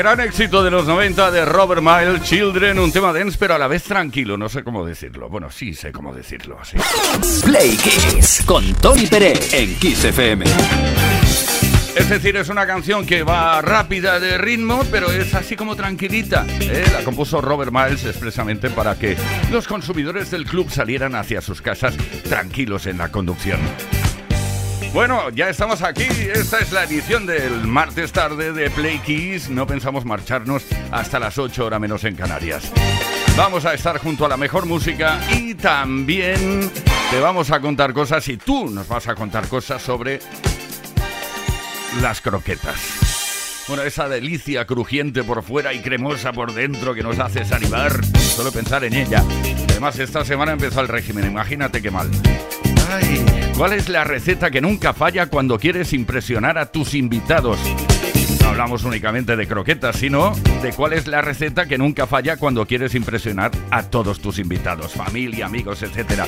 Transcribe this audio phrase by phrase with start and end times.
[0.00, 3.68] Gran éxito de los 90 de Robert Miles, Children, un tema dense pero a la
[3.68, 5.28] vez tranquilo, no sé cómo decirlo.
[5.28, 6.78] Bueno, sí sé cómo decirlo, sí.
[7.44, 10.46] Play Kiss con Tony Pérez en Kiss FM.
[11.96, 16.46] Es decir, es una canción que va rápida de ritmo, pero es así como tranquilita.
[16.48, 16.86] ¿eh?
[16.94, 19.18] La compuso Robert Miles expresamente para que
[19.52, 21.94] los consumidores del club salieran hacia sus casas
[22.26, 23.60] tranquilos en la conducción.
[24.92, 26.02] Bueno, ya estamos aquí.
[26.02, 29.48] Esta es la edición del martes tarde de Play Keys.
[29.48, 32.72] No pensamos marcharnos hasta las 8 horas menos en Canarias.
[33.36, 36.72] Vamos a estar junto a la mejor música y también
[37.10, 40.18] te vamos a contar cosas y tú nos vas a contar cosas sobre
[42.02, 43.64] las croquetas.
[43.68, 48.50] Bueno, esa delicia crujiente por fuera y cremosa por dentro que nos hace salivar solo
[48.50, 49.22] pensar en ella.
[49.68, 52.10] Además, esta semana empezó el régimen, imagínate qué mal.
[53.56, 57.58] ¿Cuál es la receta que nunca falla cuando quieres impresionar a tus invitados?
[58.40, 60.32] No hablamos únicamente de croquetas, sino
[60.62, 64.92] de cuál es la receta que nunca falla cuando quieres impresionar a todos tus invitados,
[64.92, 66.22] familia, amigos, etc.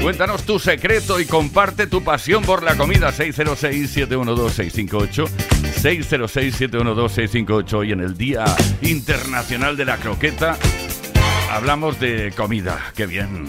[0.00, 3.12] Cuéntanos tu secreto y comparte tu pasión por la comida.
[3.12, 5.28] 606-712-658.
[5.82, 7.88] 606-712-658.
[7.88, 8.44] Y en el Día
[8.82, 10.56] Internacional de la Croqueta
[11.50, 12.92] hablamos de comida.
[12.94, 13.48] ¡Qué bien!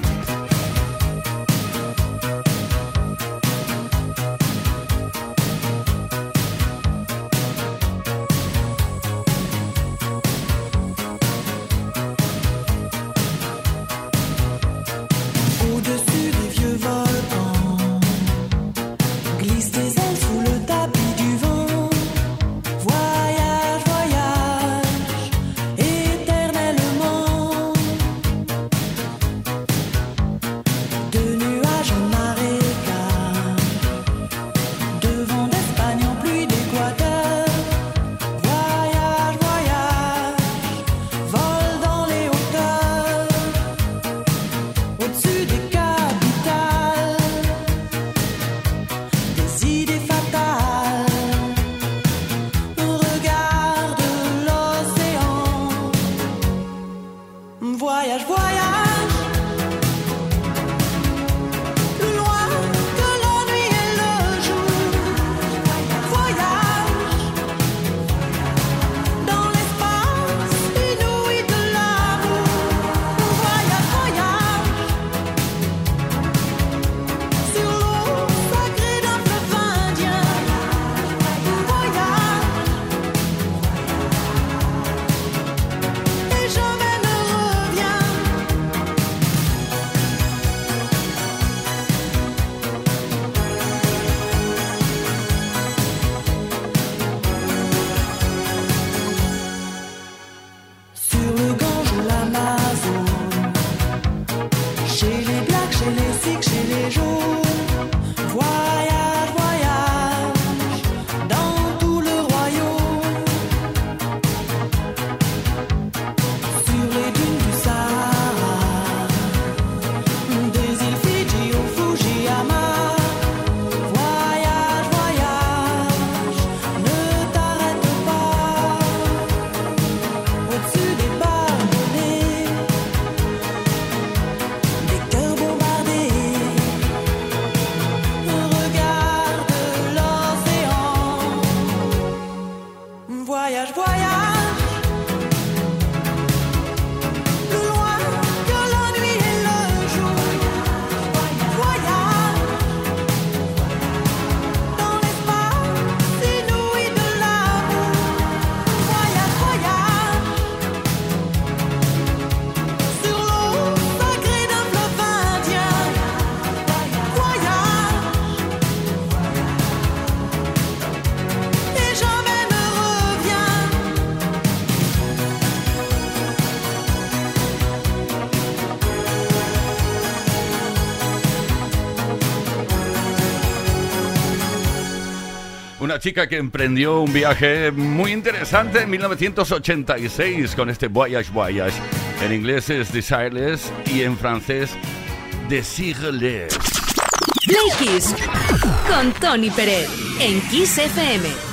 [186.00, 191.80] chica que emprendió un viaje muy interesante en 1986 con este Voyage Voyage.
[192.22, 194.72] En inglés es Desireless y en francés
[195.50, 196.58] Desireless.
[197.48, 198.02] Play
[198.88, 199.90] con Tony Pérez
[200.20, 201.47] en Kiss FM.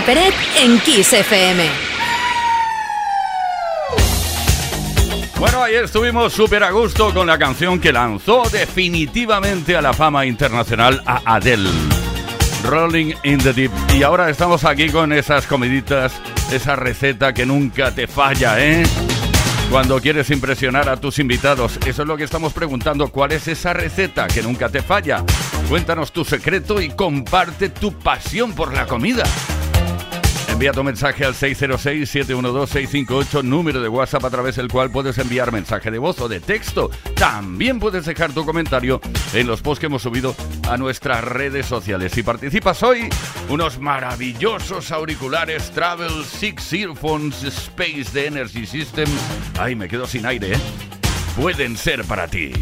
[0.00, 1.68] Peret en Kiss FM.
[5.38, 10.26] Bueno, ayer estuvimos súper a gusto con la canción que lanzó definitivamente a la fama
[10.26, 11.68] internacional a Adele.
[12.64, 13.70] Rolling in the Deep.
[13.94, 16.12] Y ahora estamos aquí con esas comiditas,
[16.50, 18.84] esa receta que nunca te falla, ¿eh?
[19.70, 23.72] Cuando quieres impresionar a tus invitados, eso es lo que estamos preguntando, ¿cuál es esa
[23.72, 25.24] receta que nunca te falla?
[25.68, 29.24] Cuéntanos tu secreto y comparte tu pasión por la comida.
[30.54, 35.90] Envía tu mensaje al 606-712-658, número de WhatsApp a través del cual puedes enviar mensaje
[35.90, 36.92] de voz o de texto.
[37.16, 39.00] También puedes dejar tu comentario
[39.32, 40.36] en los posts que hemos subido
[40.70, 42.12] a nuestras redes sociales.
[42.12, 43.08] Si participas hoy,
[43.48, 49.08] unos maravillosos auriculares Travel Six Earphones Space de Energy System.
[49.58, 50.60] Ay, me quedo sin aire, ¿eh?
[51.34, 52.52] Pueden ser para ti.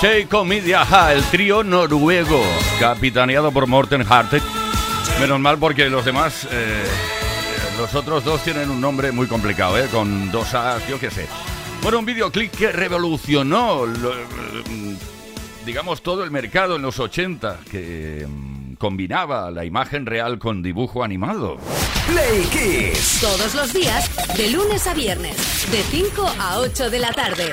[0.00, 2.40] Seiko Media, el trío noruego,
[2.78, 4.42] capitaneado por Morten Hartek.
[5.20, 6.84] Menos mal porque los demás, eh,
[7.78, 9.88] los otros dos tienen un nombre muy complicado, ¿eh?
[9.90, 11.26] con dos A's, yo qué sé.
[11.82, 14.96] Bueno, un videoclip que revolucionó, lo- eh,
[15.66, 21.02] digamos, todo el mercado en los 80, que mm, combinaba la imagen real con dibujo
[21.02, 21.56] animado.
[22.06, 23.18] Play Kiss.
[23.20, 25.36] Todos los días, de lunes a viernes,
[25.72, 27.52] de 5 a 8 de la tarde.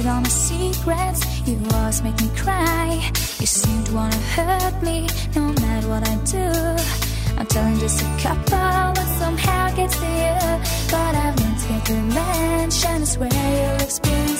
[0.00, 3.12] With all my secrets, you always make me cry.
[3.38, 6.48] You seem to wanna hurt me, no matter what I do.
[7.36, 10.38] I'm telling just a couple, but somehow it gets to you.
[10.90, 14.39] But I've learned to get revenge, and I swear you'll experience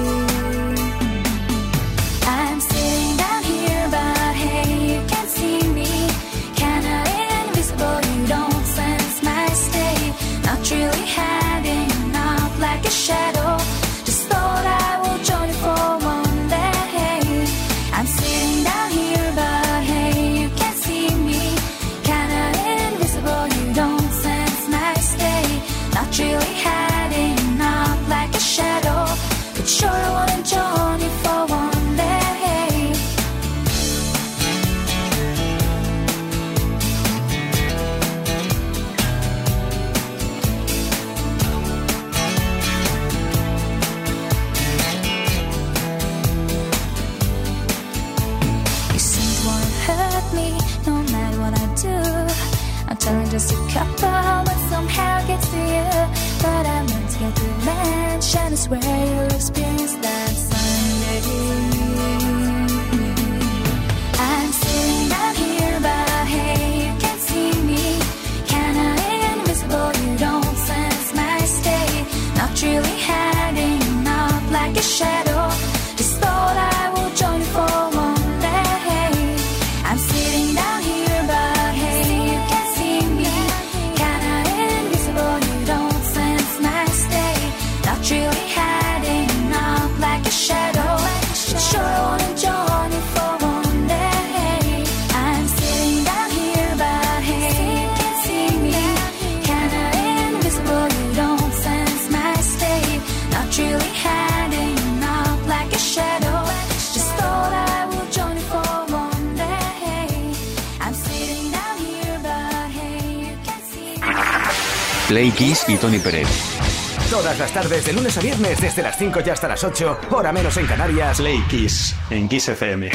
[115.81, 116.27] Tony Pérez.
[117.09, 120.31] Todas las tardes, de lunes a viernes, desde las 5 y hasta las 8, hora
[120.31, 121.17] menos en Canarias.
[121.17, 122.91] Play Kiss en Kiss FM.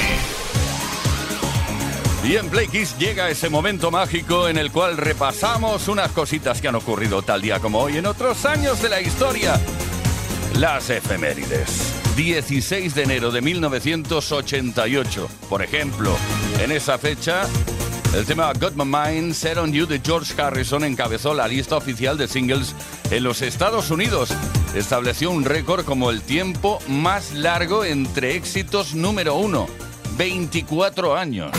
[2.24, 6.68] Y en Play Kiss llega ese momento mágico en el cual repasamos unas cositas que
[6.68, 9.60] han ocurrido tal día como hoy en otros años de la historia.
[10.54, 11.92] Las efemérides.
[12.16, 15.28] 16 de enero de 1988.
[15.48, 16.16] Por ejemplo,
[16.62, 17.46] en esa fecha,
[18.16, 22.16] el tema Got My Mind, Set on You de George Harrison encabezó la lista oficial
[22.16, 22.74] de singles
[23.10, 24.30] en los Estados Unidos.
[24.74, 29.66] Estableció un récord como el tiempo más largo entre éxitos número uno.
[30.16, 31.50] 24 años.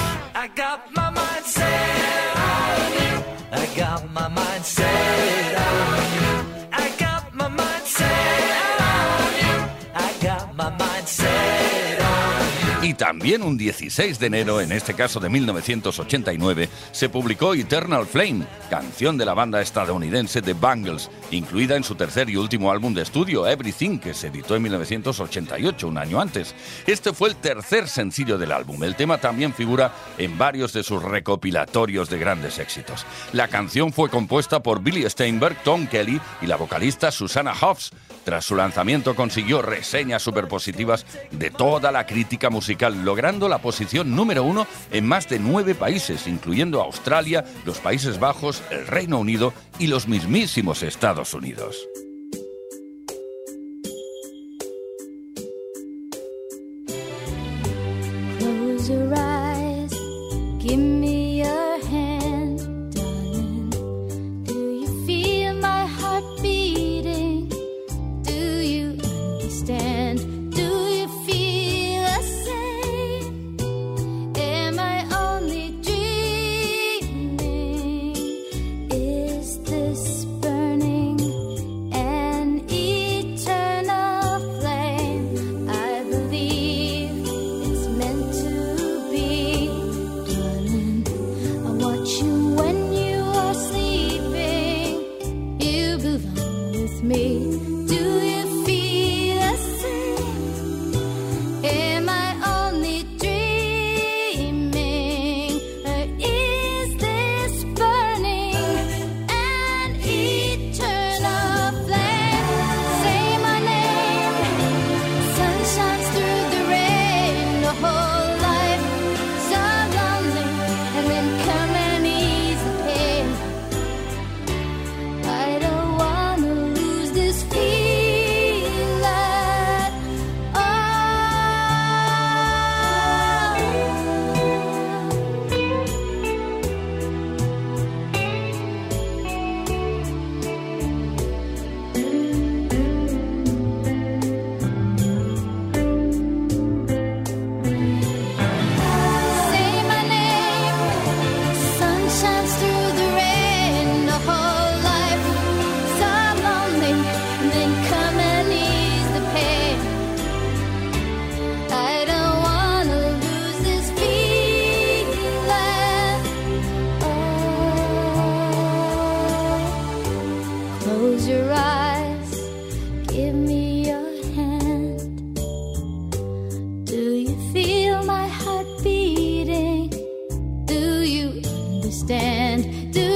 [12.97, 19.17] también un 16 de enero, en este caso de 1989, se publicó Eternal Flame, canción
[19.17, 23.47] de la banda estadounidense The Bangles, incluida en su tercer y último álbum de estudio,
[23.47, 26.55] Everything, que se editó en 1988, un año antes.
[26.87, 28.83] Este fue el tercer sencillo del álbum.
[28.83, 33.05] El tema también figura en varios de sus recopilatorios de grandes éxitos.
[33.31, 37.91] La canción fue compuesta por Billy Steinberg, Tom Kelly y la vocalista Susanna Hoffs
[38.27, 44.43] tras su lanzamiento consiguió reseñas superpositivas de toda la crítica musical, logrando la posición número
[44.43, 49.87] uno en más de nueve países, incluyendo Australia, los Países Bajos, el Reino Unido y
[49.87, 51.87] los mismísimos Estados Unidos.
[181.87, 182.91] understand.
[182.91, 183.06] Do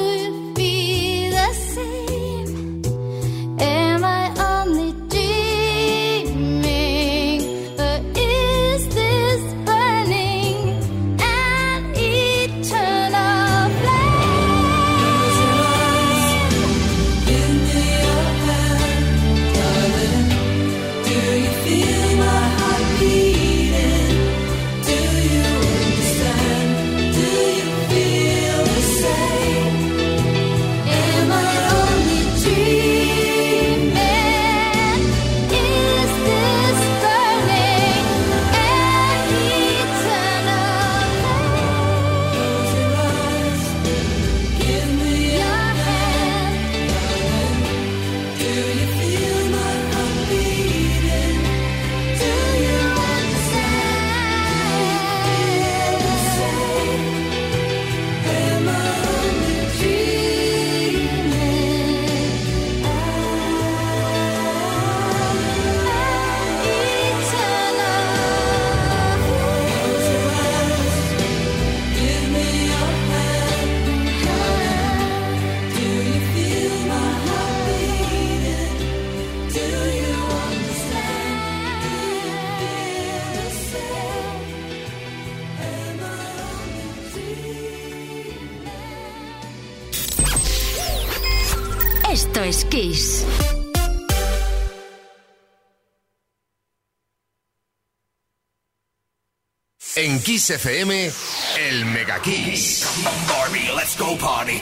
[99.96, 101.12] En Kiss FM,
[101.60, 102.86] el Mega Kiss.
[103.28, 104.62] Barbie, let's go party.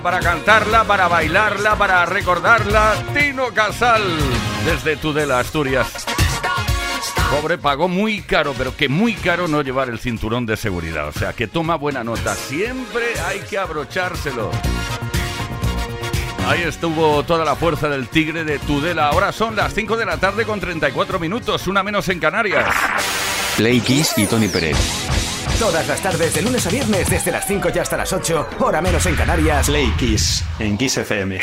[0.00, 4.02] Para cantarla, para bailarla, para recordarla, Tino Casal,
[4.64, 6.06] desde Tudela, Asturias.
[7.30, 11.08] Pobre pagó muy caro, pero que muy caro no llevar el cinturón de seguridad.
[11.08, 12.34] O sea, que toma buena nota.
[12.34, 14.50] Siempre hay que abrochárselo.
[16.48, 19.08] Ahí estuvo toda la fuerza del tigre de Tudela.
[19.08, 22.74] Ahora son las 5 de la tarde con 34 minutos, una menos en Canarias.
[23.58, 25.21] Play Kiss y Tony Pérez.
[25.58, 28.80] Todas las tardes, de lunes a viernes, desde las 5 y hasta las 8, hora
[28.80, 29.66] menos en Canarias.
[29.66, 31.38] Play Kiss en Kiss FM.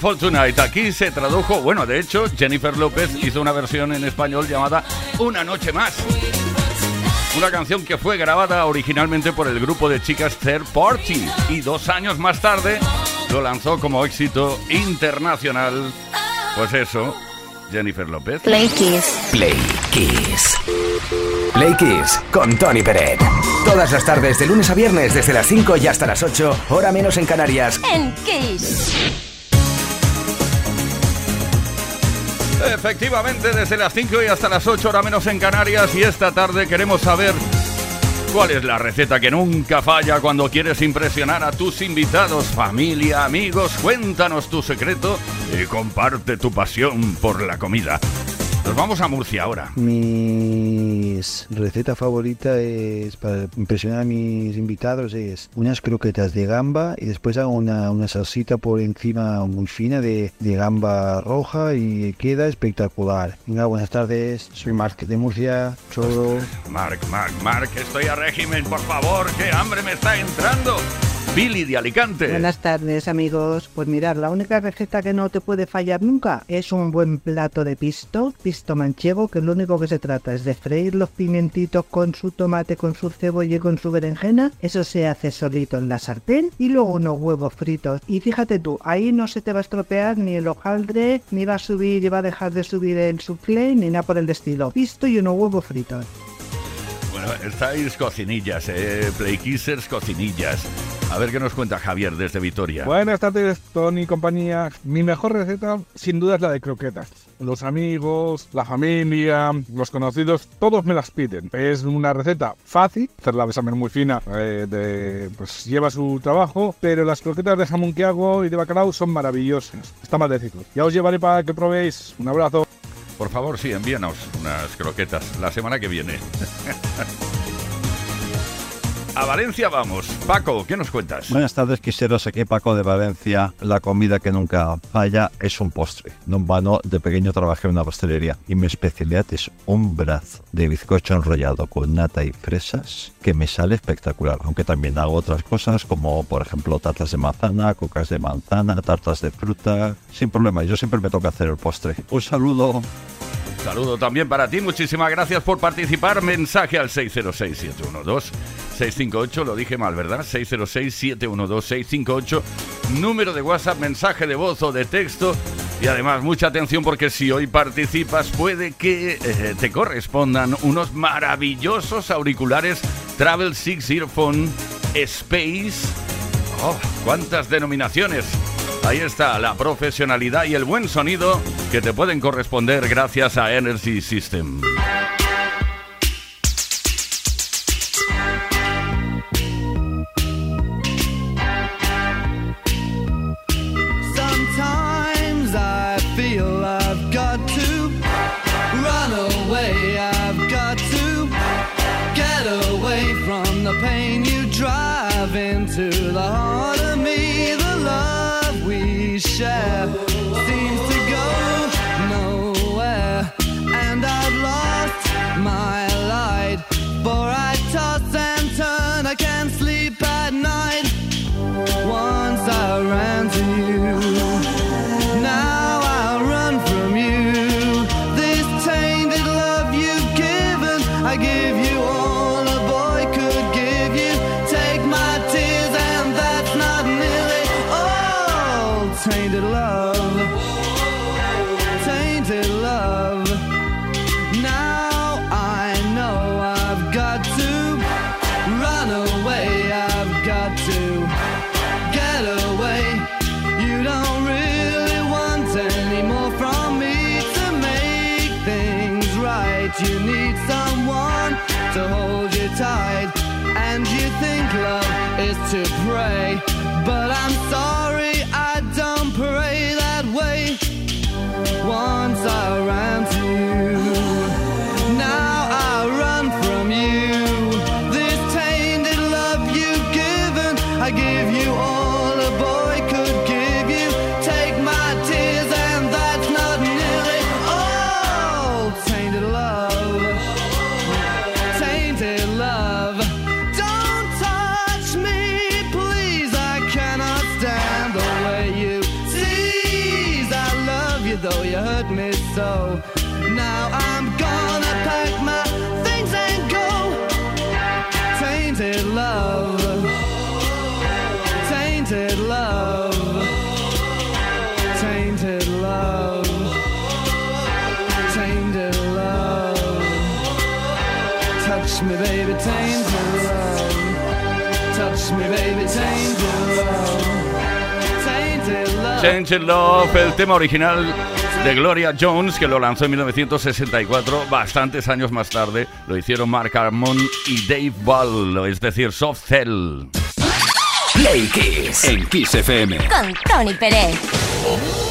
[0.00, 0.58] For Tonight.
[0.58, 4.82] Aquí se tradujo, bueno, de hecho, Jennifer López hizo una versión en español llamada
[5.18, 5.94] Una noche más.
[7.36, 11.88] Una canción que fue grabada originalmente por el grupo de chicas Third Party y dos
[11.88, 12.80] años más tarde
[13.30, 15.92] lo lanzó como éxito internacional.
[16.56, 17.14] Pues eso,
[17.70, 18.42] Jennifer López.
[18.42, 19.28] Play Kiss.
[19.30, 19.56] Play
[19.92, 20.56] Kiss.
[21.52, 23.20] Play Kiss con Tony Peret.
[23.64, 26.90] Todas las tardes, de lunes a viernes, desde las 5 y hasta las 8, hora
[26.90, 27.80] menos en Canarias.
[27.92, 29.19] En Kiss.
[32.72, 36.68] Efectivamente, desde las 5 y hasta las 8 horas menos en Canarias y esta tarde
[36.68, 37.34] queremos saber
[38.32, 43.72] cuál es la receta que nunca falla cuando quieres impresionar a tus invitados, familia, amigos.
[43.82, 45.18] Cuéntanos tu secreto
[45.60, 47.98] y comparte tu pasión por la comida.
[48.70, 49.72] Nos vamos a Murcia ahora.
[49.74, 51.18] Mi
[51.50, 57.36] receta favorita es para impresionar a mis invitados es unas croquetas de gamba y después
[57.36, 63.38] hago una, una salsita por encima muy fina de, de gamba roja y queda espectacular.
[63.44, 66.38] Venga, buenas tardes, soy Marc de Murcia, Choro.
[66.68, 70.76] Marc, Marc, Marc, estoy a régimen, por favor, que hambre me está entrando.
[71.34, 72.28] Billy de Alicante.
[72.28, 73.70] Buenas tardes amigos.
[73.72, 77.62] Pues mirar, la única receta que no te puede fallar nunca es un buen plato
[77.62, 81.84] de pisto, pisto manchego, que lo único que se trata es de freír los pimientitos
[81.86, 84.50] con su tomate, con su cebolla y con su berenjena.
[84.60, 88.00] Eso se hace solito en la sartén y luego unos huevos fritos.
[88.08, 91.54] Y fíjate tú, ahí no se te va a estropear ni el hojaldre, ni va
[91.54, 94.72] a subir y va a dejar de subir el soufflé, ni nada por el estilo.
[94.72, 96.06] Pisto y unos huevos fritos.
[97.26, 100.64] Bueno, estáis cocinillas, eh, Playkissers cocinillas.
[101.10, 102.84] A ver qué nos cuenta Javier desde Vitoria.
[102.84, 104.70] Buenas tardes, Tony y compañía.
[104.84, 107.10] Mi mejor receta, sin duda, es la de croquetas.
[107.38, 111.50] Los amigos, la familia, los conocidos, todos me las piden.
[111.52, 116.74] Es una receta fácil, hacerla de saber muy fina, eh, de, pues lleva su trabajo,
[116.80, 119.92] pero las croquetas de jamón que hago y de bacalao son maravillosas.
[120.02, 120.62] Está más decirlo.
[120.74, 122.14] Ya os llevaré para que probéis.
[122.18, 122.66] Un abrazo.
[123.20, 126.18] Por favor, sí, envíanos unas croquetas la semana que viene.
[129.16, 130.06] A Valencia vamos.
[130.26, 131.30] Paco, ¿qué nos cuentas?
[131.30, 132.26] Buenas tardes, quiseros.
[132.26, 133.52] Aquí Paco de Valencia.
[133.60, 136.12] La comida que nunca falla es un postre.
[136.26, 140.44] No en vano, de pequeño trabajé en una pastelería y mi especialidad es un brazo
[140.52, 144.38] de bizcocho enrollado con nata y fresas que me sale espectacular.
[144.44, 149.20] Aunque también hago otras cosas como, por ejemplo, tartas de manzana, cocas de manzana, tartas
[149.20, 149.96] de fruta.
[150.12, 151.96] Sin problema, yo siempre me toca hacer el postre.
[152.10, 152.80] Un saludo.
[153.64, 156.22] Saludo también para ti, muchísimas gracias por participar.
[156.22, 160.20] Mensaje al 606-712-658, lo dije mal, ¿verdad?
[160.20, 162.40] 606-712-658,
[163.00, 165.36] número de WhatsApp, mensaje de voz o de texto.
[165.82, 172.10] Y además, mucha atención porque si hoy participas puede que eh, te correspondan unos maravillosos
[172.10, 172.80] auriculares
[173.18, 174.50] Travel Six Earphone
[174.94, 175.86] Space.
[176.62, 178.24] ¡Oh, cuántas denominaciones!
[178.84, 184.00] Ahí está la profesionalidad y el buen sonido que te pueden corresponder gracias a Energy
[184.00, 184.60] System.
[259.82, 261.32] You need someone
[261.74, 263.10] to hold you tight,
[263.56, 266.38] and you think love is to pray.
[266.84, 268.09] But I'm sorry,
[329.00, 330.94] Change in Love, el tema original
[331.42, 335.66] de Gloria Jones, que lo lanzó en 1964, bastantes años más tarde.
[335.86, 339.86] Lo hicieron Mark Harmon y Dave Ball, es decir, Soft Cell.
[340.92, 342.76] Play Kiss en Kiss FM.
[342.76, 344.89] Con Tony Pérez.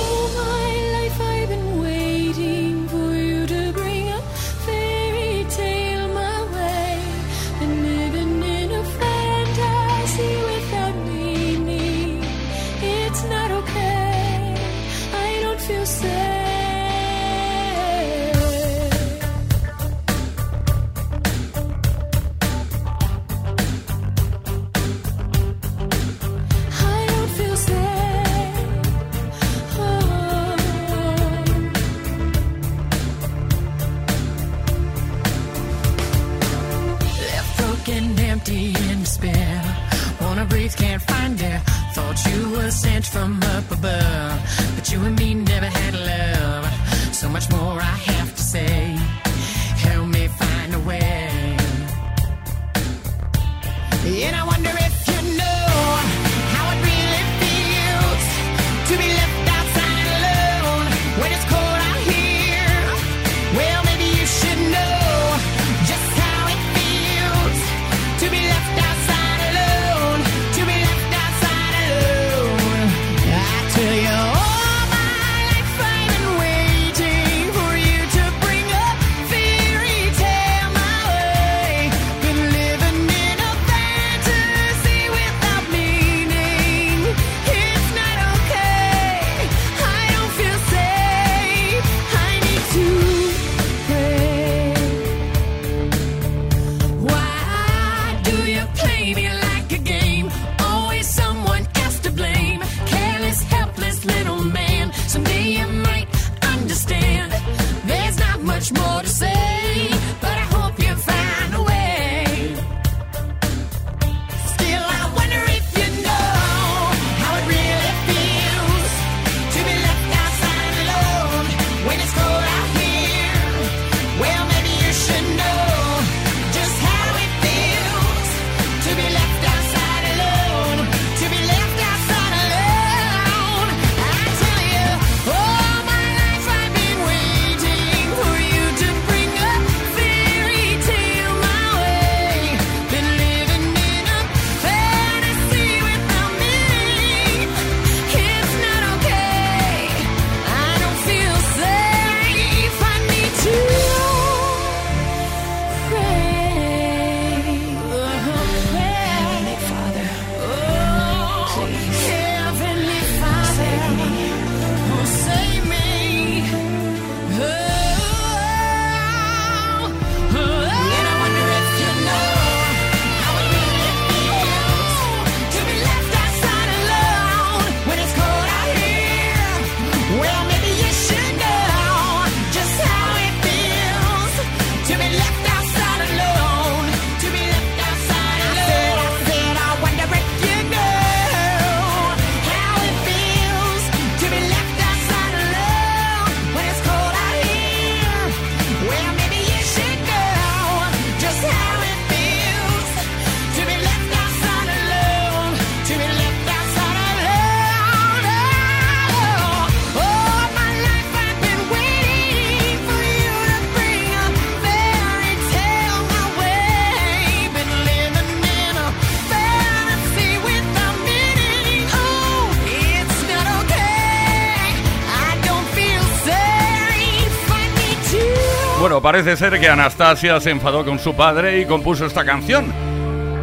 [229.02, 232.74] Parece ser que Anastasia se enfadó con su padre y compuso esta canción.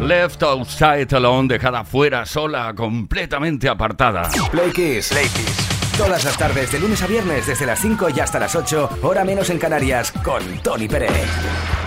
[0.01, 4.29] Left outside alone, dejada fuera, sola, completamente apartada.
[4.51, 5.11] Play Kiss.
[5.97, 9.23] Todas las tardes, de lunes a viernes, desde las 5 y hasta las 8, hora
[9.23, 11.86] menos en Canarias, con Tony Pérez.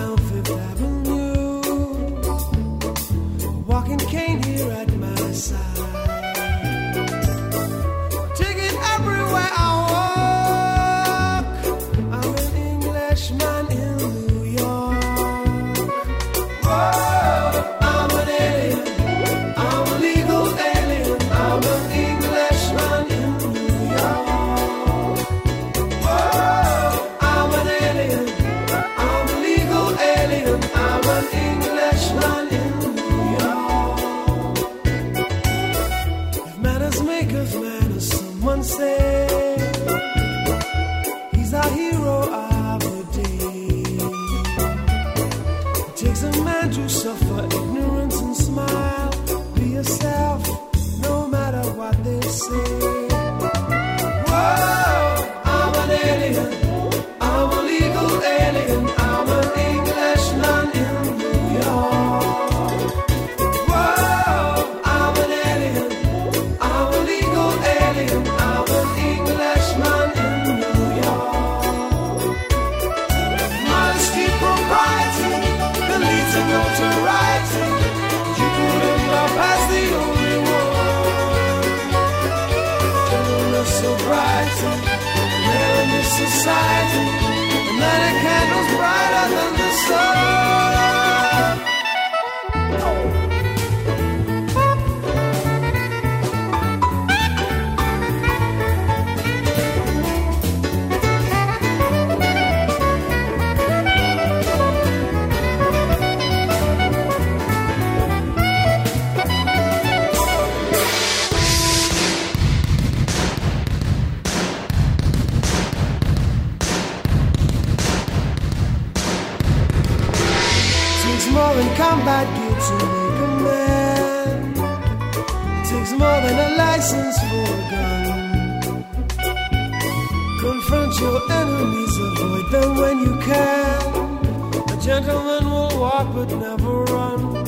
[135.03, 137.43] gentleman will walk but never run.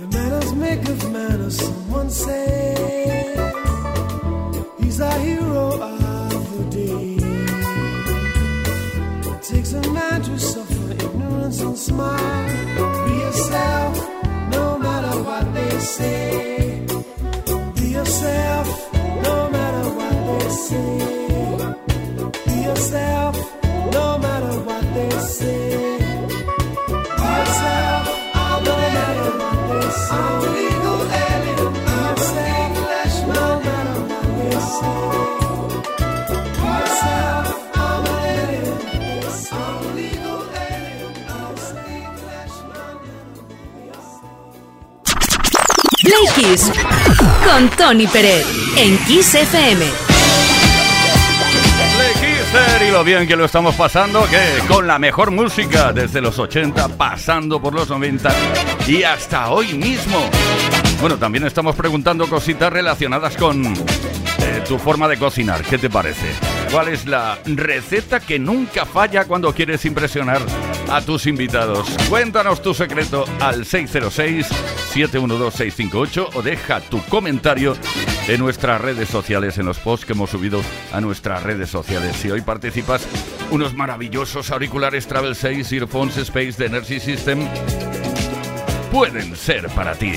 [0.00, 3.34] The manners make of manners, someone say.
[4.78, 7.16] He's a hero of the day.
[9.32, 12.46] It takes a man to suffer ignorance and smile.
[13.06, 13.94] Be yourself,
[14.50, 16.41] no matter what they say.
[46.52, 48.44] Con Tony Pérez
[48.76, 49.86] en Kiss FM.
[52.86, 56.88] Y lo bien que lo estamos pasando, que con la mejor música desde los 80,
[56.88, 58.30] pasando por los 90
[58.86, 60.28] y hasta hoy mismo.
[61.00, 65.62] Bueno, también estamos preguntando cositas relacionadas con eh, tu forma de cocinar.
[65.62, 66.26] ¿Qué te parece?
[66.70, 70.42] ¿Cuál es la receta que nunca falla cuando quieres impresionar
[70.92, 71.88] a tus invitados?
[72.08, 77.74] Cuéntanos tu secreto al 606-712-658 o deja tu comentario
[78.28, 80.60] en nuestras redes sociales, en los posts que hemos subido
[80.92, 82.16] a nuestras redes sociales.
[82.16, 83.08] Si hoy participas,
[83.50, 87.48] unos maravillosos auriculares Travel 6 Earphones Space de Energy System
[88.90, 90.12] pueden ser para ti.